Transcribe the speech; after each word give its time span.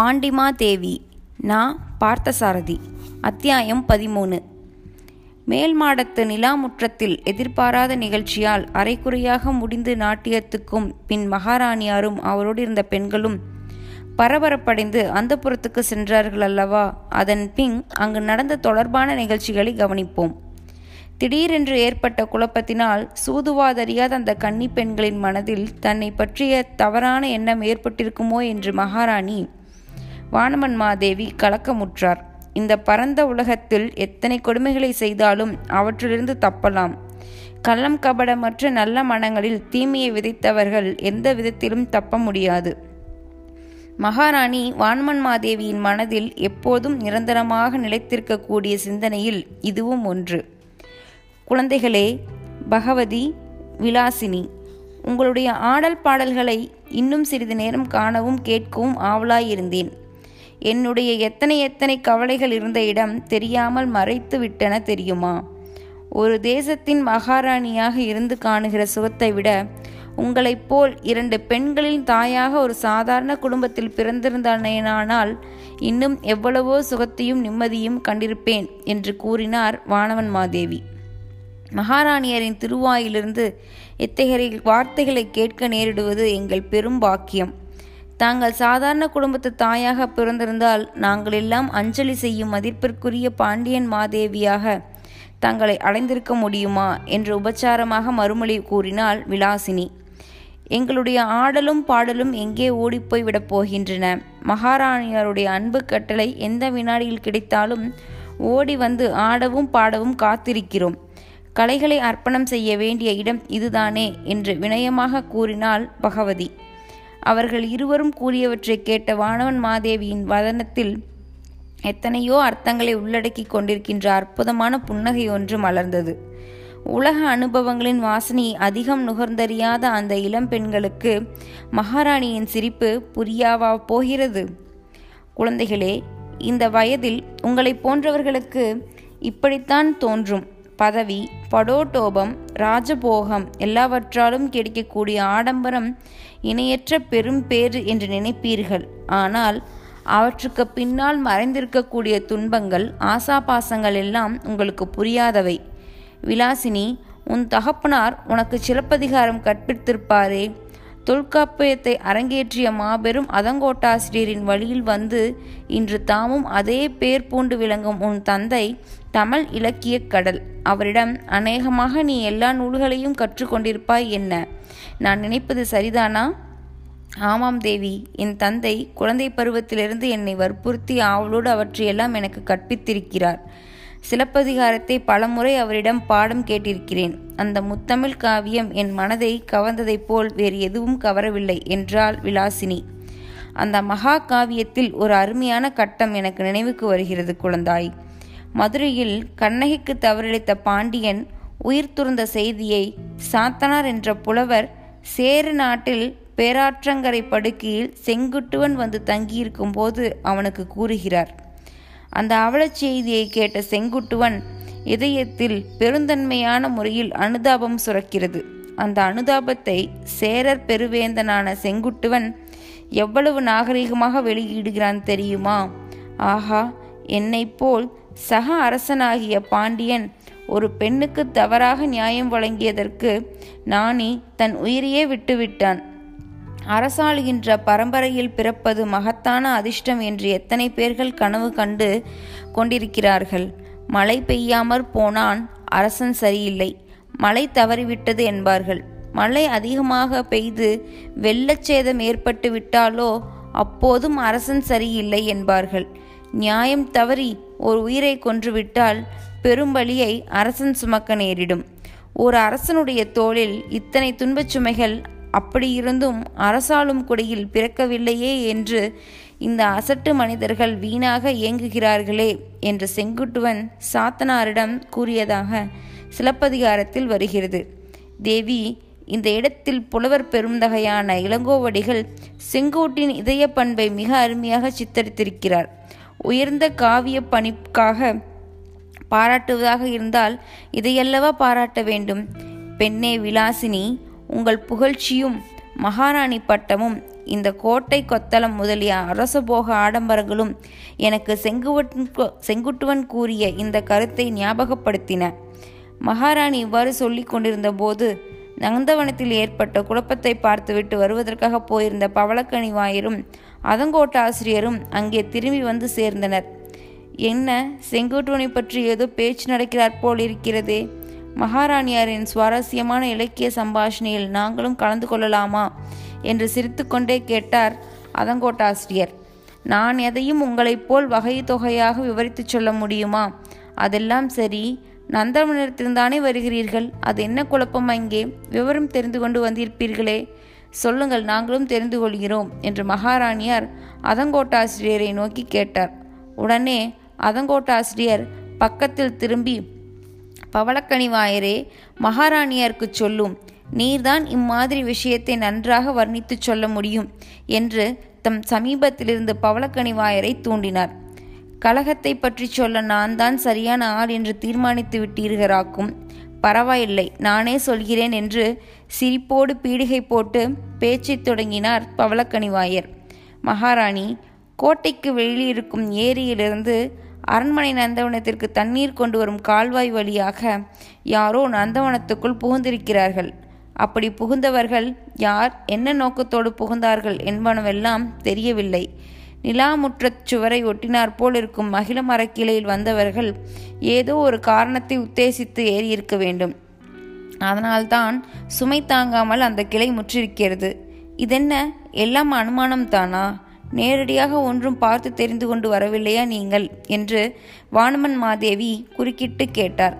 பாண்டிமா 0.00 0.48
தேவி 0.56 1.06
நான் 1.38 1.78
பார்த்தசாரதி 2.00 2.76
அத்தியாயம் 3.20 3.84
பதிமூணு. 3.88 4.38
மேல் 5.44 5.82
மாடத்து 5.82 6.24
நிலாமுற்றத்தில் 6.24 7.22
எதிர்பாராத 7.24 7.96
நிகழ்ச்சியால் 7.96 8.64
அரைக்குறையாக 8.72 9.52
முடிந்து 9.52 9.94
நாட்டியத்துக்கும் 9.94 10.92
பின் 11.06 11.32
மகாராணியாரும் 11.32 12.16
அவரோடு 12.16 12.62
இருந்த 12.62 12.82
பெண்களும் 12.82 13.38
பரபரப்படைந்து 14.16 15.10
அந்த 15.10 15.38
புறத்துக்கு 15.42 15.78
சென்றார்கள் 15.78 16.40
அல்லவா 16.40 17.06
அதன் 17.08 17.54
பின் 17.54 17.86
அங்கு 17.94 18.20
நடந்த 18.20 18.56
தொடர்பான 18.56 19.14
நிகழ்ச்சிகளை 19.14 19.74
கவனிப்போம். 19.74 20.34
திடீரென்று 21.18 21.78
ஏற்பட்ட 21.78 22.28
குழப்பத்தினால் 22.32 23.08
சூதுவாதறியாத 23.26 24.10
அந்த 24.10 24.34
கன்னி 24.34 24.68
பெண்களின் 24.68 25.18
மனதில் 25.18 25.78
தன்னை 25.78 26.10
பற்றிய 26.10 26.62
தவறான 26.62 27.28
எண்ணம் 27.28 27.62
ஏற்பட்டிருக்குமோ 27.62 28.48
என்று 28.48 28.72
மகாராணி 28.72 29.48
வானமன் 30.32 30.74
மாதேவி 30.74 31.34
கலக்கமுற்றார். 31.36 32.20
இந்த 32.52 32.78
பரந்த 32.78 33.26
உலகத்தில் 33.26 33.94
எத்தனை 33.94 34.40
கொடுமைகளை 34.44 34.90
செய்தாலும் 34.90 35.52
அவற்றிலிருந்து 35.68 36.36
தப்பலாம். 36.40 36.94
கள்ளம் 37.62 37.98
கபடமற்ற 37.98 38.70
நல்ல 38.70 39.04
மனங்களில் 39.04 39.68
தீமையை 39.68 40.12
விதைத்தவர்கள் 40.12 40.98
எந்த 40.98 41.34
விதத்திலும் 41.34 41.88
தப்ப 41.88 42.18
முடியாது. 42.18 42.90
மகாராணி 43.96 44.72
வான்மன் 44.72 45.20
மாதேவியின் 45.24 45.78
மனதில் 45.78 46.34
எப்போதும் 46.34 46.96
நிரந்தரமாக 46.96 47.78
நிலைத்திருக்கக்கூடிய 47.78 48.74
சிந்தனையில் 48.74 49.46
இதுவும் 49.60 50.04
ஒன்று. 50.04 50.40
குழந்தைகளே 51.50 52.18
பகவதி 52.68 53.34
விலாசினி 53.78 54.48
உங்களுடைய 55.02 55.52
ஆடல் 55.52 55.98
பாடல்களை 55.98 56.70
இன்னும் 56.88 57.24
சிறிது 57.24 57.54
நேரம் 57.54 57.86
காணவும் 57.86 58.38
கேட்கவும் 58.44 58.94
ஆவலாயிருந்தேன். 59.00 59.92
என்னுடைய 60.62 61.12
எத்தனை 61.12 61.58
எத்தனை 61.58 62.00
கவலைகள் 62.00 62.50
இருந்த 62.50 62.84
இடம் 62.84 63.26
தெரியாமல் 63.26 63.86
மறைத்து 63.86 64.38
விட்டன 64.38 64.80
தெரியுமா? 64.80 65.44
ஒரு 66.08 66.40
தேசத்தின் 66.40 67.06
மகாராணியாக 67.06 67.96
இருந்து 67.96 68.38
காணுகிற 68.38 68.84
சுகத்தை 68.84 69.32
விட 69.32 69.66
உங்களைப் 70.16 70.68
போல் 70.68 71.02
இரண்டு 71.02 71.40
பெண்களின் 71.40 72.04
தாயாக 72.04 72.58
ஒரு 72.58 72.74
சாதாரண 72.74 73.36
குடும்பத்தில் 73.36 73.94
பிறந்திருந்தானேனானால் 73.96 75.38
இன்னும் 75.78 76.18
எவ்வளவோ 76.22 76.82
சுகத்தையும் 76.90 77.42
நிம்மதியும் 77.44 77.98
கண்டிருப்பேன் 78.08 78.68
என்று 78.84 79.16
கூறினார் 79.16 79.82
வானவன் 79.88 80.28
மாதேவி. 80.28 80.82
மகாராணியரின் 81.74 82.60
திருவாயிலிருந்து 82.64 83.54
இத்தகைய 83.96 84.60
வார்த்தைகளை 84.64 85.30
கேட்க 85.30 85.68
நேரிடுவது 85.68 86.26
எங்கள் 86.32 86.62
பெரும் 86.62 86.98
பாக்கியம். 86.98 87.60
தாங்கள் 88.16 88.52
சாதாரண 88.52 89.08
குடும்பத்து 89.08 89.54
தாயாக 89.54 90.06
பிறந்திருந்தால் 90.06 90.90
நாங்கள் 90.94 91.32
எல்லாம் 91.32 91.70
அஞ்சலி 91.70 92.14
செய்யும் 92.14 92.52
மதிப்பிற்குரிய 92.52 93.30
பாண்டியன் 93.30 93.92
மாதேவியாக 93.92 94.82
தங்களை 95.38 95.76
அடைந்திருக்க 95.76 96.34
முடியுமா? 96.34 96.98
என்று 97.04 97.40
உபச்சாரமாக 97.40 98.04
மறுமொழி 98.10 98.60
கூறினாள் 98.60 99.24
விலாசினி. 99.28 99.90
எங்களுடைய 100.68 101.22
ஆடலும் 101.22 101.84
பாடலும் 101.84 102.32
எங்கே 102.32 102.70
ஓடிப்போய் 102.70 103.22
விடப் 103.22 103.54
போகின்றன? 103.54 104.22
மகாராணியாருடைய 104.46 105.44
அன்பு 105.44 105.84
கட்டளை 105.84 106.38
எந்த 106.38 106.70
வினாடியில் 106.70 107.20
கிடைத்தாலும் 107.20 107.94
ஓடி 108.38 108.76
வந்து 108.76 109.14
ஆடவும் 109.14 109.70
பாடவும் 109.70 110.16
காத்திருக்கிறோம். 110.22 110.94
கலைகளை 111.52 111.98
அர்ப்பணம் 111.98 112.46
செய்ய 112.46 112.76
வேண்டிய 112.76 113.12
இடம் 113.12 113.42
இதுதானே? 113.46 114.12
என்று 114.24 114.54
வினயமாக 114.54 115.26
கூறினாள் 115.26 115.90
பகவதி. 116.00 116.50
அவர்கள் 117.22 117.64
இருவரும் 117.68 118.12
கூறியவற்றை 118.20 118.82
கேட்ட 118.82 119.14
வானவன் 119.14 119.58
மாதேவியின் 119.64 120.24
வதனத்தில் 120.24 120.94
எத்தனையோ 121.82 122.36
அர்த்தங்களை 122.42 122.92
உள்ளடக்கி 122.96 123.44
கொண்டிருக்கின்ற 123.46 124.06
அற்புதமான 124.06 124.80
புன்னகை 124.80 125.28
ஒன்று 125.28 125.58
மலர்ந்தது. 125.58 126.14
உலக 126.84 127.36
அனுபவங்களின் 127.36 127.98
வாசனை 127.98 128.56
அதிகம் 128.56 129.02
நுகர்ந்தறியாத 129.08 129.84
அந்த 129.98 130.16
இளம் 130.16 130.48
பெண்களுக்கு 130.48 131.12
மகாராணியின் 131.70 132.46
சிரிப்பு 132.46 132.90
புரியாவா 133.14 133.70
போகிறது? 133.86 134.44
குழந்தைகளே 135.36 136.00
இந்த 136.38 136.68
வயதில் 136.68 137.24
உங்களை 137.42 137.78
போன்றவர்களுக்கு 137.84 138.64
இப்படித்தான் 139.20 139.98
தோன்றும். 139.98 140.46
பதவி 140.82 141.20
படோட்டோபம் 141.52 142.32
ராஜபோகம் 142.62 143.46
எல்லாவற்றாலும் 143.66 144.46
கிடைக்கக்கூடிய 144.54 145.18
ஆடம்பரம் 145.36 145.90
இணையற்ற 146.50 146.98
பெரும் 147.12 147.42
பேறு 147.50 147.80
என்று 147.92 148.06
நினைப்பீர்கள். 148.16 148.84
ஆனால் 149.20 149.58
அவற்றுக்கு 150.16 150.64
பின்னால் 150.78 151.18
மறைந்திருக்கக்கூடிய 151.26 152.16
துன்பங்கள் 152.30 152.86
ஆசாபாசங்கள் 153.12 153.98
எல்லாம் 154.04 154.34
உங்களுக்கு 154.50 154.86
புரியாதவை. 154.96 155.56
விலாசினி 156.30 156.86
உன் 157.32 157.44
தகப்பனார் 157.54 158.14
உனக்கு 158.32 158.56
சிலப்பதிகாரம் 158.66 159.44
கற்பித்திருப்பாரே. 159.46 160.44
தொல்காப்பியத்தை 161.08 161.92
அரங்கேற்றிய 162.10 162.68
மாபெரும் 162.80 163.28
அதங்கோட்டாசிரியரின் 163.38 164.44
வழியில் 164.50 164.84
வந்து 164.90 165.22
இன்று 165.78 165.98
தாமும் 166.10 166.44
அதே 166.58 166.80
பேர் 167.00 167.28
பூண்டு 167.30 167.56
விளங்கும் 167.62 168.02
உன் 168.08 168.20
தந்தை 168.28 168.64
தமிழ் 169.12 169.46
இலக்கிய 169.50 170.06
கடல். 170.06 170.42
அவரிடம் 170.62 171.18
அநேகமாக 171.26 172.02
நீ 172.02 172.22
எல்லா 172.22 172.52
நூல்களையும் 172.52 173.14
கற்றுக்கொண்டிருப்பாய் 173.18 174.08
என்ன? 174.08 174.46
நான் 174.98 175.20
நினைப்பது 175.20 175.66
சரிதானா? 175.70 176.32
ஆமாம் 177.18 177.58
தேவி 177.58 178.06
என் 178.12 178.36
தந்தை 178.36 178.90
குழந்தை 178.94 179.30
பருவத்திலிருந்து 179.30 180.08
என்னை 180.08 180.34
வற்புறுத்தி 180.34 181.00
ஆவலோடு 181.00 181.50
அவற்றையெல்லாம் 181.50 182.14
எனக்கு 182.14 182.42
கற்பித்திருக்கிறார். 182.44 183.38
சிலப்பதிகாரத்தை 184.10 184.98
பலமுறை 185.04 185.56
அவரிடம் 185.56 186.06
பாடம் 186.06 186.44
கேட்டிருக்கிறேன். 186.44 187.18
அந்த 187.36 187.60
முத்தமிழ் 187.60 188.16
காவியம் 188.16 188.72
என் 188.72 188.90
மனதை 188.90 189.44
கவர்ந்ததைப் 189.52 190.06
போல் 190.06 190.30
வேறு 190.36 190.60
எதுவும் 190.60 191.00
கவரவில்லை 191.00 191.62
என்றாள் 191.64 192.16
விலாசினி. 192.16 192.80
அந்த 193.52 193.82
மகா 193.82 194.18
காவியத்தில் 194.18 194.92
ஒரு 194.92 195.14
அருமையான 195.14 195.72
கட்டம் 195.72 196.14
எனக்கு 196.14 196.42
நினைவுக்கு 196.42 196.86
வருகிறது 196.86 197.36
குழந்தாய். 197.42 197.92
மதுரையில் 198.52 199.26
கண்ணகிக்கு 199.34 199.96
தவறிழைத்த 200.00 200.54
பாண்டியன் 200.54 201.26
உயிர் 201.58 201.92
துறந்த 201.92 202.26
செய்தியை 202.26 202.94
சாத்தனார் 203.32 203.84
என்ற 203.84 204.16
புலவர் 204.16 204.68
சேரு 205.00 205.52
நாட்டில் 205.52 206.16
பேராற்றங்கரை 206.36 207.28
படுக்கையில் 207.28 207.94
செங்குட்டுவன் 208.04 208.72
வந்து 208.72 209.02
தங்கியிருக்கும் 209.02 209.72
போது 209.72 210.18
அவனுக்கு 210.22 210.66
கூறுகிறார். 210.66 211.34
அந்த 212.08 212.36
அவலச் 212.36 212.74
செய்தியை 212.74 213.28
கேட்ட 213.28 213.60
செங்குட்டுவன் 213.70 214.42
இதயத்தில் 214.84 215.64
பெருந்தன்மையான 215.78 216.68
முறையில் 216.68 217.12
அனுதாபம் 217.12 217.78
சுரக்கிறது. 217.86 218.40
அந்த 218.76 219.02
அனுதாபத்தை 219.02 219.86
சேரர் 220.02 220.64
பெருவேந்தனான 220.66 221.54
செங்குட்டுவன் 221.62 222.36
எவ்வளவு 222.90 223.42
நாகரிகமாக 223.42 224.22
வெளியிடுகிறான் 224.22 225.02
தெரியுமா? 225.02 225.70
ஆஹா 226.16 226.72
என்னை 227.06 227.46
போல் 227.46 227.86
சக 228.14 228.54
அரசனாகிய 228.54 229.40
பாண்டியன் 229.40 230.12
ஒரு 230.46 230.70
பெண்ணுக்கு 230.70 231.30
தவறாக 231.30 231.86
நியாயம் 231.86 232.32
வழங்கியதற்கு 232.32 233.26
நாணி 233.64 234.22
தன் 234.36 234.54
உயிரையே 234.56 235.06
விட்டுவிட்டான். 235.06 235.82
அரசாளுகின்ற 236.68 237.56
பரம்பரையில் 237.64 238.30
பிறப்பது 238.30 238.86
மகத்தான 238.86 239.54
அதிர்ஷ்டம் 239.54 240.00
என்று 240.00 240.28
எத்தனை 240.28 240.70
பேர்கள் 240.70 241.14
கனவு 241.14 241.52
கண்டு 241.52 242.02
கொண்டிருக்கிறார்கள். 242.52 243.54
மழை 243.86 244.22
பெய்யாமற் 244.22 244.92
போனான் 244.92 245.50
அரசன் 245.64 246.12
சரியில்லை. 246.12 246.76
மழை 247.18 247.48
தவறிவிட்டது 247.54 248.20
என்பார்கள். 248.20 248.84
மழை 249.12 249.46
அதிகமாக 249.46 250.22
பெய்து 250.22 250.88
வெள்ளச்சேதம் 251.22 251.98
ஏற்பட்டு 251.98 252.50
விட்டாலோ 252.56 253.18
அப்போதும் 253.52 254.16
அரசன் 254.16 254.60
சரியில்லை 254.60 255.26
என்பார்கள். 255.26 255.88
நியாயம் 256.32 256.90
தவறி 256.90 257.38
ஒரு 257.58 257.82
உயிரை 257.82 258.18
கொன்றுவிட்டால் 258.18 259.04
பெரும்பலியை 259.42 260.24
அரசன் 260.24 260.74
சுமக்க 260.74 261.14
நேரிடும். 261.14 261.64
ஒரு 262.14 262.36
அரசனுடைய 262.36 263.04
தோளில் 263.04 263.64
இத்தனை 263.68 264.14
துன்பச் 264.14 264.58
சுமைகள் 264.58 265.02
அப்படியிருந்தும் 265.32 266.24
அரசாளும் 266.36 267.04
குடையில் 267.04 267.48
பிறக்கவில்லையே 267.52 268.46
என்று 268.46 269.00
இந்த 269.38 269.64
அசட்டு 269.64 270.14
மனிதர்கள் 270.14 270.76
வீணாக 270.76 271.32
இயங்குகிறார்களே 271.32 272.36
என்று 272.60 272.88
செங்குட்டுவன் 272.96 273.70
சாத்தனாரிடம் 273.92 274.82
கூறியதாக 274.90 275.66
சிலப்பதிகாரத்தில் 276.08 277.06
வருகிறது. 277.06 277.84
தேவி 278.22 278.78
இந்த 279.06 279.30
இடத்தில் 279.30 279.82
புலவர் 279.82 280.28
பெருந்தகையான 280.28 281.16
இளங்கோவடிகள் 281.20 282.04
செங்கோட்டின் 282.52 283.08
இதய 283.08 283.48
பண்பை 283.48 283.90
மிக 283.90 284.16
அருமையாக 284.16 284.70
சித்தரித்திருக்கிறார். 284.70 285.66
உயர்ந்த 286.22 286.64
காவிய 286.70 287.18
பணிக்காக 287.30 288.14
பாராட்டுவதாக 289.10 289.82
இருந்தால் 289.86 290.34
இதையல்லவா 290.72 291.30
பாராட்ட 291.32 291.82
வேண்டும்? 291.82 292.22
பெண்ணே 292.78 293.18
விலாசினி 293.18 293.84
உங்கள் 294.28 294.64
புகழ்ச்சியும் 294.68 295.36
மகாராணி 295.76 296.38
பட்டமும் 296.40 296.96
இந்த 297.24 297.48
கோட்டை 297.52 298.04
கொத்தளம் 298.08 298.54
முதலிய 298.54 298.94
அரசபோக 299.10 299.74
ஆடம்பரங்களும் 299.74 300.52
எனக்கு 300.96 301.38
செங்குவன் 301.42 301.90
செங்குட்டுவன் 302.46 303.04
கூறிய 303.06 303.48
இந்த 303.48 303.80
கருத்தை 303.80 304.26
ஞாபகப்படுத்தின. 304.32 305.32
மகாராணி 305.98 306.58
இவ்வாறு 306.58 306.92
சொல்லிக் 306.94 307.28
கொண்டிருந்த 307.28 307.72
போது 307.72 308.06
நந்தவனத்தில் 308.58 309.32
ஏற்பட்ட 309.32 309.82
குழப்பத்தை 309.82 310.32
பார்த்துவிட்டு 310.34 310.96
வருவதற்காக 310.98 311.60
போயிருந்த 311.60 312.06
பவளக்கனி 312.14 312.70
வாயரும் 312.72 313.18
அதங்கோட்ட 313.64 314.16
ஆசிரியரும் 314.16 314.78
அங்கே 314.90 315.28
திரும்பி 315.28 315.62
வந்து 315.62 315.88
சேர்ந்தனர். 315.96 316.44
என்ன 317.16 317.70
செங்குட்டுவனை 317.90 318.48
பற்றி 318.48 318.82
ஏதோ 318.82 319.06
பேச்சு 319.06 319.56
நடக்கிறார் 319.56 320.00
போல் 320.00 320.18
இருக்கிறதே. 320.18 320.88
மகாராணியாரின் 321.36 322.22
சுவாரஸ்யமான 322.22 323.08
இலக்கிய 323.08 323.50
சம்பாஷணையில் 323.54 324.28
நாங்களும் 324.28 324.76
கலந்து 324.76 325.06
கொள்ளலாமா? 325.06 325.80
என்று 326.22 326.48
சிரித்துக்கொண்டே 326.48 327.22
கேட்டார் 327.24 327.76
அதங்கோட்டாசிரியர் 328.14 329.12
நான் 329.62 329.98
எதையும் 329.98 330.40
உங்களைப் 330.40 330.88
போல் 330.88 331.06
வகை 331.06 331.44
தொகையாக 331.44 332.02
விவரித்துச் 332.02 332.48
சொல்ல 332.48 332.72
முடியுமா? 332.72 333.34
அதெல்லாம் 333.74 334.28
சரி. 334.28 334.80
நந்தவனத்தில்தானே 335.10 336.18
வருகிறீர்கள்? 336.20 336.90
அது 337.00 337.22
என்ன 337.22 337.44
குழப்பம் 337.44 337.88
அங்கே? 337.88 338.26
விவரம் 338.50 338.86
தெரிந்து 338.86 339.18
கொண்டு 339.18 339.50
வந்திருப்பீர்களே. 339.50 340.28
சொல்லுங்கள் 340.80 341.24
நாங்களும் 341.24 341.66
தெரிந்து 341.66 341.98
கொள்கிறோம் 341.98 342.50
என்று 342.60 342.84
மகாராணியார் 342.84 343.66
அதங்கோட்டாசிரியரை 344.02 345.12
நோக்கி 345.12 345.42
கேட்டார். 345.44 345.92
உடனே 346.36 346.94
அதங்கோட்டாசிரியர் 347.18 348.24
பக்கத்தில் 348.58 349.16
திரும்பி 349.16 349.56
பவளக்கணிவாயரே 350.52 351.56
மகாராணியாருக்கு 352.00 352.86
சொல்லும். 352.90 353.34
நீர்தான் 353.76 354.24
இம்மாதிரி 354.26 354.82
விஷயத்தை 354.82 355.36
நன்றாக 355.36 356.04
வர்ணித்துச் 356.04 356.46
சொல்ல 356.46 356.68
முடியும் 356.68 357.08
என்று 357.46 357.84
தம் 358.22 358.40
சமீபத்திலிருந்து 358.50 359.32
பவளக்கணிவாயரை 359.42 360.32
தூண்டினார். 360.46 360.92
கலகத்தை 361.58 362.12
பற்றி 362.14 362.46
சொல்ல 362.46 362.80
நான் 362.80 363.16
தான் 363.16 363.36
சரியான 363.36 363.88
ஆள் 363.92 364.08
என்று 364.08 364.38
தீர்மானித்து 364.38 364.98
விட்டீர்களாக்கும். 365.00 365.90
பரவாயில்லை 366.42 367.06
நானே 367.18 367.54
சொல்கிறேன் 367.58 368.14
என்று 368.20 368.44
சிரிப்போடு 369.00 369.52
பீடிகை 369.62 370.00
போட்டு 370.08 370.40
பேச்சைத் 370.78 371.24
தொடங்கினார் 371.24 371.84
பவளக்கணிவாயர் 371.98 372.88
மகாராணி 373.42 374.06
கோட்டைக்கு 374.58 375.10
வெளியிருக்கும் 375.14 375.86
ஏரியிலிருந்து 376.06 376.76
அரண்மனை 377.34 377.70
நந்தவனத்திற்கு 377.74 378.46
தண்ணீர் 378.52 378.98
கொண்டு 379.00 379.16
வரும் 379.18 379.40
கால்வாய் 379.40 379.90
வழியாக 379.90 380.40
யாரோ 381.16 381.42
நந்தவனத்துக்குள் 381.48 382.40
புகுந்திருக்கிறார்கள். 382.44 383.30
அப்படி 383.84 384.08
புகுந்தவர்கள் 384.10 384.88
யார் 385.26 385.52
என்ன 385.66 385.92
நோக்கத்தோடு 385.92 386.50
புகுந்தார்கள் 386.58 387.18
என்பனவெல்லாம் 387.30 388.04
தெரியவில்லை. 388.22 388.84
நிலாமுற்றச் 389.42 390.24
சுவரை 390.24 390.64
ஒட்டினார் 390.64 391.16
போல் 391.16 391.34
இருக்கும் 391.34 391.68
மகிழ 391.68 392.02
மரக்கிளையில் 392.02 392.64
வந்தவர்கள் 392.64 393.34
ஏதோ 393.80 394.16
ஒரு 394.16 394.40
காரணத்தை 394.40 394.98
உத்தேசித்து 394.98 395.62
ஏறியிருக்க 395.76 396.16
வேண்டும். 396.16 396.56
அதனால்தான் 397.38 398.26
சுமை 398.46 398.84
தாங்காமல் 398.84 399.40
அந்த 399.40 399.62
கிளை 399.62 399.90
முற்றிருக்கிறது. 399.90 400.90
இதென்ன? 401.16 401.72
எல்லாம் 401.90 402.30
அனுமானம் 402.30 402.88
தானா 402.88 403.44
நேரடியாக 403.70 404.40
ஒன்றும் 404.40 404.78
பார்த்து 404.78 405.14
தெரிந்து 405.14 405.46
கொண்டு 405.46 405.72
வரவில்லையா 405.72 406.24
நீங்கள்? 406.26 406.70
என்று 406.86 407.36
வானுமன் 407.72 408.14
மாதேவி 408.14 408.88
குறுக்கிட்டு 408.96 409.46
கேட்டார். 409.52 409.96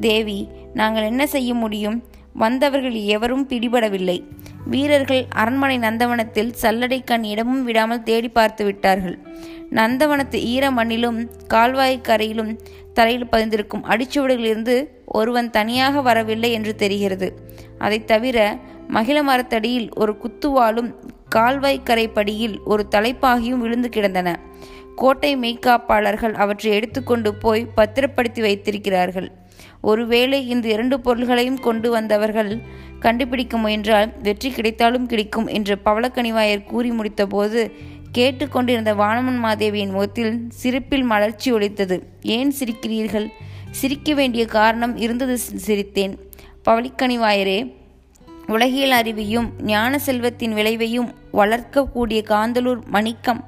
தேவி 0.00 0.48
நாங்கள் 0.74 1.02
என்ன 1.02 1.26
செய்ய 1.26 1.54
முடியும்? 1.54 2.02
வந்தவர்கள் 2.34 2.96
எவரும் 3.16 3.48
பிடிபடவில்லை. 3.48 4.18
வீரர்கள் 4.66 5.22
அரண்மனை 5.28 5.76
நந்தவனத்தில் 5.78 6.54
சல்லடை 6.62 6.98
கண் 7.04 7.24
இடமும் 7.24 7.64
விடாமல் 7.64 8.02
தேடி 8.02 8.28
பார்த்து 8.28 8.64
விட்டார்கள். 8.64 9.18
நந்தவனத்து 9.70 10.38
ஈர 10.52 10.70
மண்ணிலும் 10.70 11.20
கால்வாய்க்கரையிலும் 11.48 12.52
தரையில் 12.92 13.30
பதிந்திருக்கும் 13.32 13.84
அடிச்சுவடுகளிலிருந்து 13.84 14.76
ஒருவன் 15.04 15.50
தனியாக 15.50 16.02
வரவில்லை 16.02 16.52
என்று 16.52 16.74
தெரிகிறது. 16.74 17.28
அதை 17.78 18.04
தவிர 18.04 18.38
மகிழ 18.88 19.18
மரத்தடியில் 19.22 19.88
ஒரு 19.94 20.12
குத்துவாலும் 20.22 20.90
கால்வாய் 21.36 21.86
கரைப்படியில் 21.88 22.56
ஒரு 22.64 22.82
தலைப்பாகியும் 22.90 23.62
விழுந்து 23.64 23.88
கிடந்தன. 23.88 24.28
கோட்டை 24.96 25.30
மெய்க்காப்பாளர்கள் 25.36 26.34
அவற்றை 26.42 26.72
எடுத்துக்கொண்டு 26.72 27.30
போய் 27.34 27.68
பத்திரப்படுத்தி 27.74 28.40
வைத்திருக்கிறார்கள். 28.40 29.28
ஒருவேளை 29.80 30.38
இந்த 30.48 30.66
இரண்டு 30.68 30.96
பொருள்களையும் 31.00 31.60
கொண்டு 31.60 31.88
வந்தவர்கள் 31.90 32.52
கண்டுபிடிக்க 33.00 33.56
முயன்றால் 33.56 34.10
வெற்றி 34.22 34.50
கிடைத்தாலும் 34.50 35.06
கிடைக்கும் 35.06 35.48
என்று 35.56 35.74
பவளக்கணிவாயர் 35.84 36.62
கூறி 36.64 36.90
முடித்தபோது 36.90 37.62
கேட்டுக்கொண்டிருந்த 38.12 38.92
வானமன் 38.94 39.40
மாதேவியின் 39.44 39.94
முகத்தில் 39.96 40.34
சிரிப்பில் 40.60 41.06
மலர்ச்சி 41.12 41.48
ஒழித்தது 41.52 41.96
ஏன் 42.36 42.52
சிரிக்கிறீர்கள்? 42.58 43.26
சிரிக்க 43.70 44.14
வேண்டிய 44.14 44.44
காரணம் 44.46 44.94
இருந்தது 44.96 45.36
சிரித்தேன். 45.66 46.14
பவளிக்கணிவாயரே 46.68 47.58
உலகியல் 48.46 49.02
அறிவையும் 49.02 49.48
ஞான 49.62 49.98
செல்வத்தின் 49.98 50.54
விளைவையும் 50.54 51.14
வளர்க்கக்கூடிய 51.32 52.22
காந்தலூர் 52.24 52.84
மணிக்கம் 52.84 53.44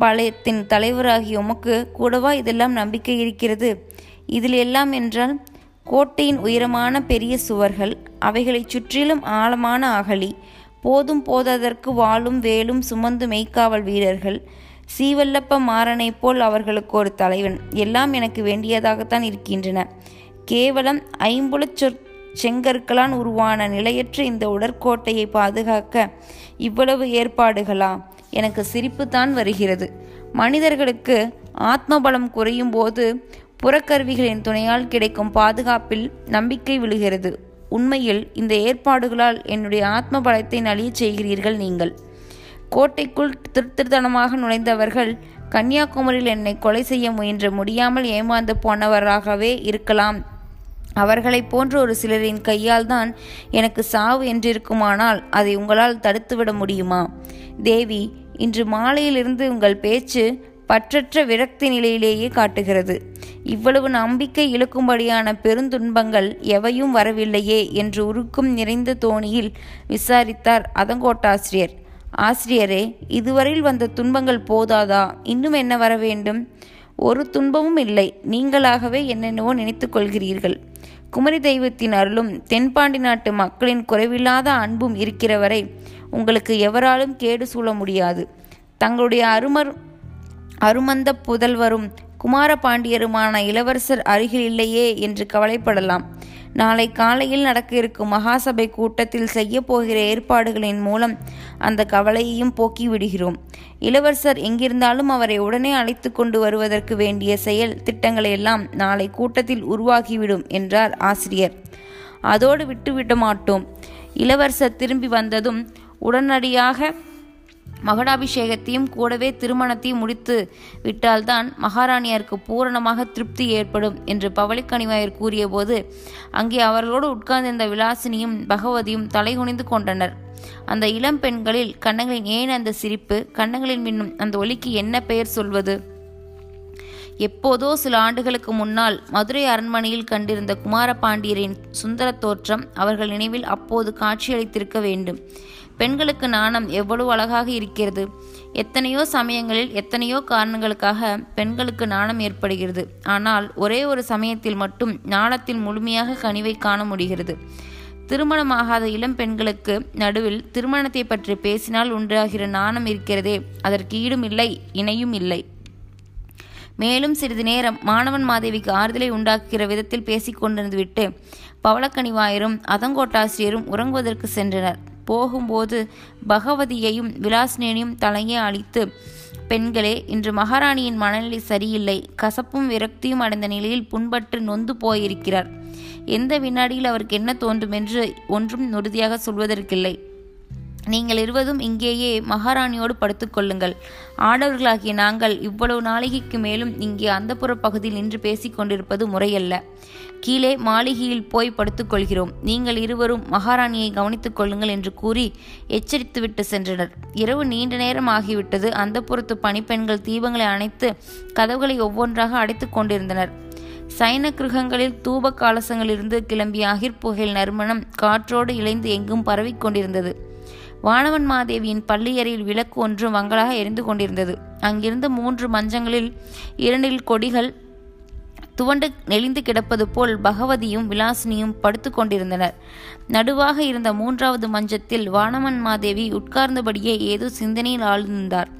பாளையத்தின் 0.00 0.66
தலைவராகிய 0.66 1.36
உமக்கு 1.36 1.90
கூடவா 1.92 2.32
இதெல்லாம் 2.32 2.72
நம்பிக்கை 2.72 3.20
இருக்கிறது? 3.20 3.92
இதில் 4.26 4.52
எல்லாம் 4.52 4.92
என்றால் 4.92 5.40
கோட்டையின் 5.84 6.38
உயரமான 6.38 7.02
பெரிய 7.02 7.38
சுவர்கள் 7.38 7.96
அவைகளைச் 8.18 8.68
சுற்றிலும் 8.68 9.22
ஆழமான 9.22 9.90
அகழி 9.90 10.36
போதும் 10.82 11.24
போதாதற்கு 11.24 11.94
வாளும் 11.94 12.38
வேலும் 12.38 12.80
சுமந்து 12.80 13.26
மெய்க்காவல் 13.26 13.82
வீரர்கள் 13.82 14.48
சீவல்லப்ப 14.98 15.58
மாறனைப் 15.58 16.20
போல் 16.20 16.40
அவர்களுக்கு 16.40 16.98
ஒரு 16.98 17.14
தலைவன். 17.14 17.60
எல்லாம் 17.70 18.12
எனக்கு 18.12 18.44
வேண்டியதாகத்தான் 18.44 19.20
இருக்கின்றன. 19.20 19.88
கேவலம் 20.44 21.02
ஐம்புலச் 21.18 21.76
சொற் 21.80 22.00
செங்கற்களான் 22.42 23.10
உருவான 23.10 23.68
நிலையற்ற 23.68 24.24
இந்த 24.24 24.48
உடற்கோட்டையை 24.48 25.30
பாதுகாக்க 25.30 26.10
இவ்வளவு 26.56 27.06
ஏற்பாடுகளா? 27.06 28.02
எனக்கு 28.30 28.64
சிரிப்புத்தான் 28.72 29.32
வருகிறது. 29.32 29.92
மனிதர்களுக்கு 30.32 31.34
ஆத்மபலம் 31.58 32.30
குறையும் 32.30 32.70
போது 32.70 33.26
புறக்கருவிகளின் 33.62 34.40
துணையால் 34.40 34.88
கிடைக்கும் 34.88 35.30
பாதுகாப்பில் 35.30 36.10
நம்பிக்கை 36.26 36.78
விழுகிறது. 36.78 37.38
உண்மையில் 37.68 38.30
இந்த 38.34 38.54
ஏற்பாடுகளால் 38.54 39.44
என்னுடைய 39.44 39.86
ஆத்ம 39.88 40.20
பலத்தை 40.20 40.60
நலியச் 40.60 41.00
செய்கிறீர்கள் 41.02 41.56
நீங்கள். 41.56 41.92
கோட்டைக்குள் 42.68 43.32
திருத்திருத்தனமாக 43.52 44.36
நுழைந்தவர்கள் 44.36 45.18
கன்னியாகுமரியில் 45.50 46.26
என்னை 46.26 46.58
கொலை 46.58 46.82
செய்ய 46.82 47.10
முயன்ற 47.10 47.50
முடியாமல் 47.50 48.04
ஏமாந்து 48.04 48.54
போனவராகவே 48.62 49.58
இருக்கலாம். 49.62 50.33
அவர்களைப் 50.94 51.50
போன்ற 51.50 51.80
ஒரு 51.80 51.96
சிலரின் 52.02 52.40
கையால் 52.40 52.86
தான் 52.86 53.14
எனக்கு 53.50 53.82
சாவு 53.82 54.24
என்றிருக்குமானால் 54.32 55.20
அதை 55.30 55.56
உங்களால் 55.56 56.02
தடுத்துவிட 56.02 56.52
முடியுமா? 56.52 57.12
தேவி 57.62 58.02
இன்று 58.36 58.64
மாலையிலிருந்து 58.66 59.48
உங்கள் 59.48 59.76
பேச்சு 59.76 60.24
பற்றற்ற 60.68 61.26
விரக்தி 61.26 61.68
நிலையிலேயே 61.68 62.28
காட்டுகிறது. 62.28 62.94
இவ்வளவு 63.44 63.88
நம்பிக்கை 63.90 64.56
இழுக்கும்படியான 64.56 65.32
பெருந்துன்பங்கள் 65.42 66.28
எவையும் 66.40 66.90
வரவில்லையே 66.90 67.72
என்று 67.72 68.06
உருக்கும் 68.06 68.52
நிறைந்த 68.52 68.94
தோணியில் 68.94 69.50
விசாரித்தார் 69.88 70.64
அதங்கோட்டாசிரியர் 70.74 71.74
ஆசிரியரே 72.18 72.82
இதுவரையில் 73.08 73.60
வந்த 73.60 73.86
துன்பங்கள் 73.86 74.46
போதாதா? 74.48 75.14
இன்னும் 75.22 75.52
என்ன 75.52 75.76
வர 75.76 75.96
வேண்டும் 75.96 76.40
ஒரு 76.96 77.30
துன்பமும் 77.30 77.76
இல்லை. 77.76 78.14
நீங்களாகவே 78.30 79.06
என்னென்னவோ 79.06 79.54
நினைத்து 79.54 79.88
கொள்கிறீர்கள் 79.92 80.56
குமரி 81.10 81.40
தெய்வத்தின் 81.40 81.92
அருளும் 81.92 82.42
தென்பாண்டி 82.42 82.98
நாட்டு 82.98 83.32
மக்களின் 83.32 83.84
குறைவில்லாத 83.84 84.52
அன்பும் 84.52 84.94
இருக்கிறவரை 84.94 85.74
உங்களுக்கு 86.10 86.58
எவராலும் 86.58 87.16
கேடு 87.16 87.46
சூழ 87.46 87.72
முடியாது. 87.72 88.28
தங்களுடைய 88.78 89.26
அருமர் 89.26 89.72
அருமந்த 90.58 91.12
புதல்வரும் 91.28 91.90
குமார 92.18 92.58
பாண்டியருமான 92.62 93.36
இளவரசர் 93.36 94.02
அருகில் 94.02 94.44
இல்லையே 94.44 94.98
என்று 94.98 95.26
கவலைப்படலாம். 95.32 96.04
நாளை 96.54 96.92
காலையில் 96.92 97.42
நடக்க 97.42 97.76
இருக்கும் 97.76 98.12
மகாசபை 98.12 98.70
கூட்டத்தில் 98.70 99.26
செய்ய 99.26 99.60
போகிற 99.60 99.98
ஏற்பாடுகளின் 99.98 100.80
மூலம் 100.80 101.14
அந்த 101.58 101.84
கவலையையும் 101.84 102.52
போக்கி 102.52 102.88
விடுகிறோம். 102.88 103.36
இளவரசர் 103.78 104.38
எங்கிருந்தாலும் 104.38 105.08
அவரை 105.08 105.38
உடனே 105.38 105.72
அழைத்து 105.72 106.12
கொண்டு 106.12 106.40
வருவதற்கு 106.40 106.96
வேண்டிய 106.96 107.36
செயல் 107.36 107.82
திட்டங்களை 107.82 108.30
எல்லாம் 108.30 108.62
நாளை 108.74 109.10
கூட்டத்தில் 109.10 109.64
உருவாகிவிடும் 109.66 110.48
என்றார் 110.48 110.94
ஆசிரியர். 110.96 111.56
அதோடு 112.20 112.66
விட்டுவிட 112.66 113.16
மாட்டோம். 113.16 113.64
இளவரசர் 114.14 114.76
திரும்பி 114.76 115.08
வந்ததும் 115.08 115.60
உடனடியாக 115.98 116.92
மகடாபிஷேகத்தையும் 117.86 118.88
கூடவே 118.88 119.28
திருமணத்தையும் 119.40 120.00
முடித்து 120.02 120.36
விட்டால்தான் 120.82 121.48
மகாராணியாருக்கு 121.62 122.36
பூரணமாக 122.46 123.04
திருப்தி 123.04 123.46
ஏற்படும் 123.58 123.96
என்று 124.04 124.30
பவளிக்கணிவாயர் 124.36 125.18
கூறியபோது 125.20 125.78
அங்கே 126.30 126.60
அவர்களோடு 126.60 127.08
உட்கார்ந்திருந்த 127.10 127.66
விலாசினியும் 127.66 128.36
பகவதியும் 128.46 129.08
தலைகுனிந்து 129.14 129.64
கொண்டனர். 129.64 130.14
அந்த 130.66 130.84
இளம் 130.88 131.18
பெண்களில் 131.20 131.74
கண்ணங்களின் 131.84 132.30
ஏன் 132.38 132.48
அந்த 132.48 132.70
சிரிப்பு? 132.72 133.16
கண்ணங்களின் 133.32 133.84
மின்னும் 133.86 134.14
அந்த 134.16 134.34
ஒலிக்கு 134.38 134.70
என்ன 134.82 135.00
பெயர் 135.00 135.34
சொல்வது? 135.38 135.74
எப்போதோ 137.26 137.68
சில 137.72 137.94
ஆண்டுகளுக்கு 137.98 138.52
முன்னால் 138.52 138.96
மதுரை 139.10 139.42
அரண்மனையில் 139.44 140.08
கண்டிருந்த 140.12 140.52
குமார 140.54 140.96
பாண்டியரின் 141.02 141.56
சுந்தர 141.70 142.08
தோற்றம் 142.12 142.64
அவர்கள் 142.74 143.08
நினைவில் 143.08 143.44
அப்போது 143.44 143.90
காட்சியளித்திருக்க 144.00 144.80
வேண்டும். 144.80 145.20
பெண்களுக்கு 145.76 146.28
நாணம் 146.28 146.66
எவ்வளவு 146.80 147.10
அழகாக 147.12 147.50
இருக்கிறது? 147.50 148.02
எத்தனையோ 148.52 149.04
சமயங்களில் 149.04 149.72
எத்தனையோ 149.72 150.18
காரணங்களுக்காக 150.20 151.18
பெண்களுக்கு 151.34 151.86
நாணம் 151.86 152.20
ஏற்படுகிறது. 152.20 152.82
ஆனால் 153.14 153.46
ஒரே 153.54 153.80
ஒரு 153.84 154.02
சமயத்தில் 154.02 154.60
மட்டும் 154.64 154.92
நாணத்தில் 155.14 155.62
முழுமையாக 155.66 156.18
கனிவை 156.24 156.54
காண 156.58 156.84
முடிகிறது. 156.84 157.36
திருமணமாகாத 158.10 158.84
இளம் 158.96 159.16
பெண்களுக்கு 159.16 159.74
நடுவில் 159.94 160.40
திருமணத்தை 160.50 161.04
பற்றி 161.04 161.34
பேசினால் 161.34 161.90
உண்டாகிற 161.90 162.46
நாணம் 162.46 162.86
இருக்கிறதே 162.86 163.36
அதற்கு 163.62 163.96
ஈடும் 163.98 164.22
இல்லை 164.22 164.48
இணையும் 164.72 165.12
இல்லை. 165.12 165.40
மேலும் 166.82 167.14
சிறிது 167.14 167.42
நேரம் 167.42 167.78
மாணவன் 167.82 168.28
மாதேவிக்கு 168.30 168.70
ஆறுதலை 168.70 169.08
உண்டாக்குகிற 169.10 169.66
விதத்தில் 169.66 170.08
பேசிக் 170.08 170.40
கொண்டிருந்துவிட்டு 170.42 171.04
பவளக்கனிவாயரும் 171.64 172.56
அதங்கோட்டாசிரியரும் 172.74 173.68
உறங்குவதற்கு 173.74 174.28
சென்றனர். 174.38 174.80
போகும்போது 175.04 175.88
பகவதியையும் 176.28 177.10
விலாசினேனையும் 177.20 177.96
தலையே 178.00 178.36
அழித்து 178.36 178.92
பெண்களே 179.48 180.04
இன்று 180.06 180.32
மகாராணியின் 180.32 180.96
மனநிலை 180.96 181.38
சரியில்லை. 181.38 182.04
கசப்பும் 182.22 182.70
விரக்தியும் 182.70 183.22
அடைந்த 183.26 183.46
நிலையில் 183.46 183.88
புண்பட்டு 183.90 184.38
நொந்து 184.38 184.76
போயிருக்கிறார். 184.76 185.48
எந்த 186.06 186.38
வினாடியில் 186.38 186.84
அவருக்கு 186.84 187.16
என்ன 187.16 187.34
தோன்றும் 187.34 187.72
என்று 187.72 188.14
ஒன்றும் 188.28 188.72
உறுதியாக 188.72 189.18
சொல்வதற்கில்லை. 189.26 189.94
நீங்கள் 190.88 191.16
இருவதும் 191.16 191.60
இங்கேயே 191.60 192.20
மகாராணியோடு 192.20 192.94
படுத்துக்கொள்ளுங்கள். 193.00 193.76
ஆடவர்களாகிய 194.18 194.92
நாங்கள் 194.92 195.40
இவ்வளவு 195.40 195.82
நாளிகைக்கு 195.82 196.38
மேலும் 196.38 196.80
இங்கே 196.80 197.08
அந்தப்புற 197.08 197.54
பகுதியில் 197.54 197.98
நின்று 197.98 198.18
பேசிக் 198.18 198.56
கொண்டிருப்பது 198.56 199.06
முறையல்ல. 199.06 199.62
கீழே 200.20 200.56
மாளிகையில் 200.56 201.28
போய் 201.28 201.54
படுத்துக்கொள்கிறோம். 201.56 202.30
நீங்கள் 202.42 202.76
இருவரும் 202.76 203.24
மகாராணியை 203.32 203.92
கவனித்துக் 203.92 204.36
கொள்ளுங்கள் 204.36 204.68
என்று 204.68 204.94
கூறி 204.94 205.32
எச்சரித்துவிட்டு 205.68 206.40
சென்றனர். 206.50 206.90
இரவு 207.12 207.44
நீண்ட 207.44 207.76
நேரம் 207.76 208.08
ஆகிவிட்டது. 208.08 208.70
அந்த 208.70 209.00
புறத்து 209.00 209.38
பணிப்பெண்கள் 209.38 210.04
தீபங்களை 210.04 210.46
அணைத்து 210.46 210.96
கதவுகளை 211.32 211.80
ஒவ்வொன்றாக 211.80 212.36
அடைத்துக் 212.36 212.72
கொண்டிருந்தனர். 212.72 213.30
சைன 213.98 214.30
கிருகங்களில் 214.30 214.94
தூப 215.04 215.30
காலசங்களிலிருந்து 215.30 216.20
கிளம்பிய 216.28 216.66
அகிர்புகையில் 216.74 217.32
நறுமணம் 217.32 217.84
காற்றோடு 217.94 218.56
இழைந்து 218.56 218.90
எங்கும் 218.90 219.22
பரவிக் 219.22 219.60
கொண்டிருந்தது. 219.60 220.32
வானவன் 220.84 221.26
மாதேவியின் 221.30 221.84
பள்ளியறையில் 221.88 222.44
விளக்கு 222.44 222.80
ஒன்று 222.80 223.10
மங்களாக 223.10 223.54
எரிந்து 223.54 223.84
கொண்டிருந்தது. 223.84 224.38
அங்கிருந்த 224.60 225.08
மூன்று 225.08 225.48
மஞ்சங்களில் 225.48 226.10
இரண்டில் 226.56 227.04
கொடிகள் 227.04 227.48
துவண்டு 228.54 228.90
நெளிந்து 229.06 229.42
கிடப்பது 229.42 229.88
போல் 229.88 230.20
பகவதியும் 230.20 230.90
விலாசினியும் 230.90 231.54
படுத்து 231.60 231.90
கொண்டிருந்தனர். 231.90 232.54
நடுவாக 233.08 233.58
இருந்த 233.58 233.92
மூன்றாவது 233.92 234.48
மஞ்சத்தில் 234.48 235.10
வானவன் 235.10 235.58
மாதேவி 235.60 236.12
உட்கார்ந்தபடியே 236.12 236.96
ஏதோ 237.14 237.28
சிந்தனையில் 237.28 237.86
ஆழ்ந்தார் 237.94 238.50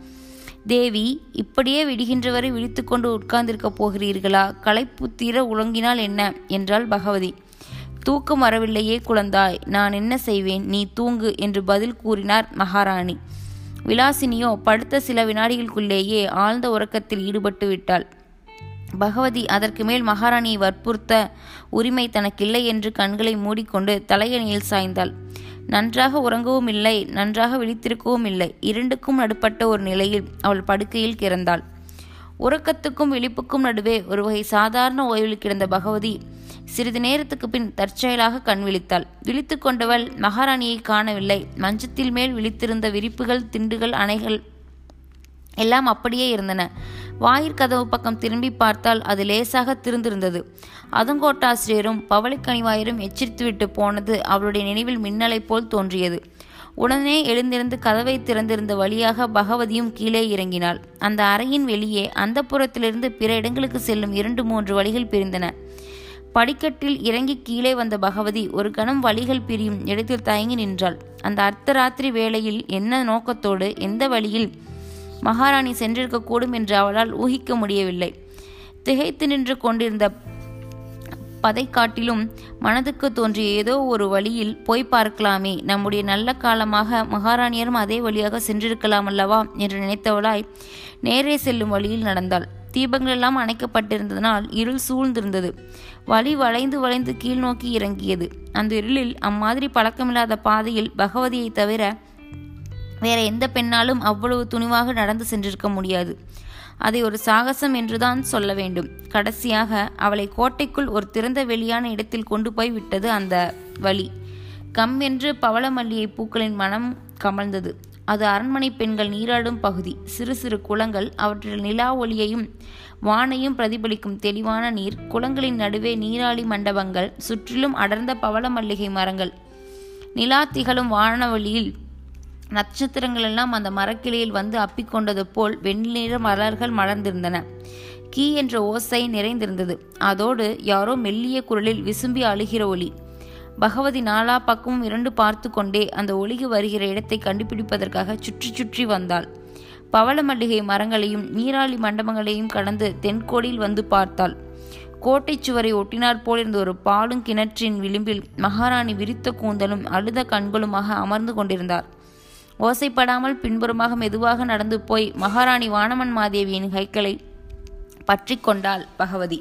தேவி 0.66 1.20
இப்படியே 1.32 1.80
விடுகின்றவரை 1.84 2.50
விழித்துக்கொண்டு 2.52 3.18
உட்கார்ந்திருக்கப் 3.18 3.78
போகிறீர்களா? 3.78 4.60
களைப்பு 4.60 5.14
தீர 5.14 5.42
உழங்கினால் 5.44 6.00
என்ன? 6.00 6.32
என்றாள் 6.46 6.86
பகவதி. 6.86 7.34
தூக்கம் 8.06 8.38
வரவில்லையே 8.38 9.00
குழந்தாய் 9.06 9.56
நான் 9.66 9.92
என்ன 9.92 10.18
செய்வேன்? 10.18 10.64
நீ 10.66 10.80
தூங்கு 10.94 11.34
என்று 11.36 11.64
பதில் 11.64 11.96
கூறினார் 11.96 12.48
மகாராணி. 12.52 13.18
விலாசினியோ 13.86 14.50
படுத்த 14.62 15.00
சில 15.00 15.24
வினாடிகளுக்குள்ளேயே 15.24 16.28
ஆழ்ந்த 16.28 16.70
உறக்கத்தில் 16.70 17.22
ஈடுபட்டு 17.24 17.66
விட்டாள். 17.66 18.06
பகவதி 18.98 19.46
அதற்கு 19.46 19.84
மேல் 19.84 20.04
மகாராணியை 20.08 20.58
வற்புறுத்த 20.58 21.30
உரிமை 21.70 22.10
தனக்கில்லை 22.12 22.64
என்று 22.64 22.92
கண்களை 22.92 23.36
மூடிக்கொண்டு 23.36 24.04
தலையணியில் 24.06 24.68
சாய்ந்தாள். 24.70 25.12
நன்றாக 25.66 26.20
உறங்கவும் 26.30 26.68
இல்லை 26.68 27.04
நன்றாக 27.04 27.56
விழித்திருக்கவும் 27.56 28.24
இல்லை. 28.24 28.54
இரண்டுக்கும் 28.60 29.20
நடுப்பட்ட 29.20 29.66
ஒரு 29.66 29.82
நிலையில் 29.82 30.24
அவள் 30.40 30.62
படுக்கையில் 30.62 31.20
கிறந்தாள் 31.22 31.64
உறக்கத்துக்கும் 32.40 33.12
விழிப்புக்கும் 33.12 33.66
நடுவே 33.66 34.02
ஒரு 34.02 34.22
வகை 34.22 34.42
சாதாரண 34.42 35.00
ஓய்வில் 35.12 35.42
கிடந்த 35.42 35.66
பகவதி 35.66 36.20
சிறிது 36.74 37.00
நேரத்துக்கு 37.00 37.46
பின் 37.48 37.66
தற்செயலாக 37.78 38.40
கண் 38.40 38.62
விழித்தாள். 38.66 39.04
விழித்து 39.22 39.56
கொண்டவள் 39.58 40.04
மகாராணியை 40.24 40.76
காணவில்லை. 40.82 41.38
மஞ்சத்தில் 41.56 42.10
மேல் 42.10 42.32
விழித்திருந்த 42.34 42.86
விரிப்புகள் 42.90 43.48
திண்டுகள் 43.52 43.94
அணைகள் 44.02 44.38
எல்லாம் 45.56 45.88
அப்படியே 45.92 46.26
இருந்தன. 46.28 46.62
வாயிற்கதவு 47.20 47.84
பக்கம் 47.84 48.18
திரும்பி 48.18 48.50
பார்த்தால் 48.62 49.02
அது 49.02 49.24
லேசாக 49.24 49.76
திருந்திருந்தது 49.82 50.40
அதங்கோட்டாசிரியரும் 51.00 52.00
பவளிக்கணிவாயரும் 52.10 53.02
எச்சரித்துவிட்டு 53.06 53.66
போனது 53.78 54.16
அவளுடைய 54.34 54.62
நினைவில் 54.66 55.02
மின்னலை 55.04 55.38
போல் 55.46 55.70
தோன்றியது. 55.74 56.18
உடனே 56.74 57.16
எழுந்திருந்து 57.24 57.76
கதவை 57.78 58.16
திறந்திருந்த 58.22 58.74
வழியாக 58.76 59.28
பகவதியும் 59.28 59.92
கீழே 59.92 60.22
இறங்கினாள். 60.36 60.80
அந்த 60.98 61.20
அறையின் 61.24 61.68
வெளியே 61.72 62.04
அந்த 62.24 62.38
புறத்திலிருந்து 62.42 63.10
பிற 63.20 63.30
இடங்களுக்கு 63.34 63.80
செல்லும் 63.80 64.12
இரண்டு 64.12 64.44
மூன்று 64.44 64.74
வழிகள் 64.74 65.12
பிரிந்தன. 65.12 65.46
படிக்கட்டில் 66.36 66.96
இறங்கி 67.08 67.34
கீழே 67.46 67.72
வந்த 67.80 67.94
பகவதி 68.04 68.42
ஒரு 68.58 68.68
கணம் 68.70 69.00
வழிகள் 69.00 69.46
பிரியும் 69.48 69.78
இடத்தில் 69.86 70.24
தயங்கி 70.28 70.56
நின்றாள். 70.60 70.96
அந்த 71.26 71.40
அர்த்தராத்திரி 71.48 72.08
வேளையில் 72.18 72.60
என்ன 72.78 73.02
நோக்கத்தோடு 73.04 73.68
எந்த 73.86 74.08
வழியில் 74.08 74.48
மகாராணி 75.20 75.72
சென்றிருக்கக்கூடும் 75.72 76.56
என்று 76.58 76.74
அவளால் 76.76 77.12
ஊகிக்க 77.24 77.56
முடியவில்லை. 77.56 78.10
திகைத்து 78.82 79.26
நின்று 79.26 79.56
கொண்டிருந்த 79.56 80.06
பதை 81.44 81.64
காட்டிலும் 81.70 82.22
மனதுக்கு 82.58 83.06
தோன்றிய 83.12 83.48
ஏதோ 83.60 83.74
ஒரு 83.92 84.04
வழியில் 84.08 84.52
போய் 84.66 84.90
பார்க்கலாமே. 84.90 85.54
நம்முடைய 85.70 86.02
நல்ல 86.04 86.34
காலமாக 86.44 87.04
மகாராணியரும் 87.14 87.80
அதே 87.84 87.98
வழியாக 88.00 88.40
சென்றிருக்கலாம் 88.48 89.08
அல்லவா 89.12 89.40
என்று 89.64 89.78
நினைத்தவளாய் 89.78 90.44
நேரே 91.00 91.36
செல்லும் 91.46 91.74
வழியில் 91.76 92.06
நடந்தாள். 92.10 92.46
தீபங்கள் 92.74 93.14
எல்லாம் 93.16 93.38
அணைக்கப்பட்டிருந்ததனால் 93.38 94.46
இருள் 94.50 94.80
சூழ்ந்திருந்தது. 94.88 95.50
வழி 96.04 96.32
வளைந்து 96.36 96.80
வளைந்து 96.80 97.12
கீழ் 97.16 97.36
நோக்கி 97.36 97.70
இறங்கியது. 97.70 98.26
அந்த 98.52 98.74
இருளில் 98.74 99.14
அம்மாதிரி 99.18 99.68
பழக்கமில்லாத 99.74 100.36
பாதையில் 100.36 100.90
பகவதியை 100.98 101.52
தவிர 101.52 101.82
வேற 103.00 103.18
எந்த 103.20 103.44
பெண்ணாலும் 103.54 104.00
அவ்வளவு 104.00 104.46
துணிவாக 104.50 104.92
நடந்து 104.92 105.24
சென்றிருக்க 105.30 105.68
முடியாது. 105.72 106.12
அதை 106.78 107.00
ஒரு 107.02 107.18
சாகசம் 107.18 107.74
என்றுதான் 107.74 108.20
சொல்ல 108.22 108.50
வேண்டும். 108.54 108.88
கடைசியாக 109.08 109.90
அவளை 109.96 110.26
கோட்டைக்குள் 110.28 110.88
ஒரு 110.88 111.06
திறந்த 111.10 111.40
வெளியான 111.44 111.90
இடத்தில் 111.90 112.30
கொண்டு 112.32 112.52
போய் 112.52 112.70
விட்டது 112.70 113.08
அந்த 113.10 113.34
வழி 113.80 114.06
கம் 114.72 114.96
என்று 115.00 115.30
பவளமல்லியை 115.42 116.06
பூக்களின் 116.14 116.54
மனம் 116.54 116.88
கமழ்ந்தது. 117.24 117.72
அது 118.04 118.26
அரண்மனை 118.26 118.70
பெண்கள் 118.70 119.08
நீராடும் 119.08 119.60
பகுதி. 119.60 119.96
சிறு 120.04 120.34
சிறு 120.34 120.60
குளங்கள் 120.60 121.12
அவற்றில் 121.16 121.60
நிலா 121.60 121.96
ஒளியையும் 121.96 122.50
வானையும் 123.02 123.56
பிரதிபலிக்கும் 123.58 124.16
தெளிவான 124.16 124.70
நீர் 124.70 124.96
குளங்களின் 125.08 125.60
நடுவே 125.62 125.96
நீராளி 125.96 126.44
மண்டபங்கள் 126.44 127.12
சுற்றிலும் 127.18 127.74
அடர்ந்த 127.74 128.14
பவள 128.14 128.50
மல்லிகை 128.50 128.90
மரங்கள். 128.90 129.32
நிலா 130.14 130.44
திகழும் 130.44 130.92
வானவழியில் 130.92 131.74
நட்சத்திரங்கள் 132.48 133.22
எல்லாம் 133.22 133.52
அந்த 133.52 133.70
மரக்கிளையில் 133.70 134.30
வந்து 134.30 134.58
அப்பிக்கொண்டது 134.58 135.22
போல் 135.32 135.58
வெண்ணிற 135.60 136.18
மலர்கள் 136.18 136.72
மலர்ந்திருந்தன. 136.72 137.42
கீ 138.10 138.34
என்ற 138.34 138.64
ஓசை 138.64 139.08
நிறைந்திருந்தது. 139.08 139.76
அதோடு 139.98 140.58
யாரோ 140.62 140.94
மெல்லிய 140.96 141.42
குரலில் 141.42 141.82
விசும்பி 141.82 142.22
அழுகிற 142.22 142.66
ஒளி 142.66 142.92
பகவதி 143.62 144.00
நாலா 144.08 144.36
பக்கமும் 144.46 144.84
இரண்டு 144.86 145.10
பார்த்து 145.12 145.48
கொண்டே 145.50 145.82
அந்த 145.98 146.12
ஒளிகு 146.16 146.46
வருகிற 146.48 146.84
இடத்தை 146.86 147.18
கண்டுபிடிப்பதற்காக 147.18 148.16
சுற்றி 148.20 148.48
சுற்றி 148.50 148.84
வந்தாள். 148.84 149.26
பவள 149.90 150.18
மல்லிகை 150.22 150.58
மரங்களையும் 150.62 151.26
நீராளி 151.36 151.76
மண்டபங்களையும் 151.76 152.50
கடந்து 152.56 152.86
தென்கோடியில் 153.04 153.62
வந்து 153.64 153.82
பார்த்தாள். 153.84 154.34
கோட்டை 155.00 155.34
சுவரை 155.38 155.70
ஒட்டினார் 155.72 156.22
போல் 156.22 156.40
இருந்த 156.42 156.58
ஒரு 156.58 156.74
பாலும் 156.86 157.22
கிணற்றின் 157.22 157.78
விளிம்பில் 157.84 158.22
மகாராணி 158.36 158.94
விரித்த 159.00 159.34
கூந்தலும் 159.42 159.84
அழுத 159.96 160.24
கண்களுமாக 160.32 160.88
அமர்ந்து 161.04 161.34
கொண்டிருந்தார். 161.34 161.88
ஓசைப்படாமல் 162.60 163.40
பின்புறமாக 163.42 163.94
மெதுவாக 163.96 164.44
நடந்து 164.44 164.78
போய் 164.90 165.06
மகாராணி 165.24 165.68
வானமன் 165.68 166.14
மாதேவியின் 166.18 166.72
கைகளை 166.76 167.14
பற்றி 168.04 168.36
கொண்டாள் 168.38 168.86
பகவதி. 168.96 169.40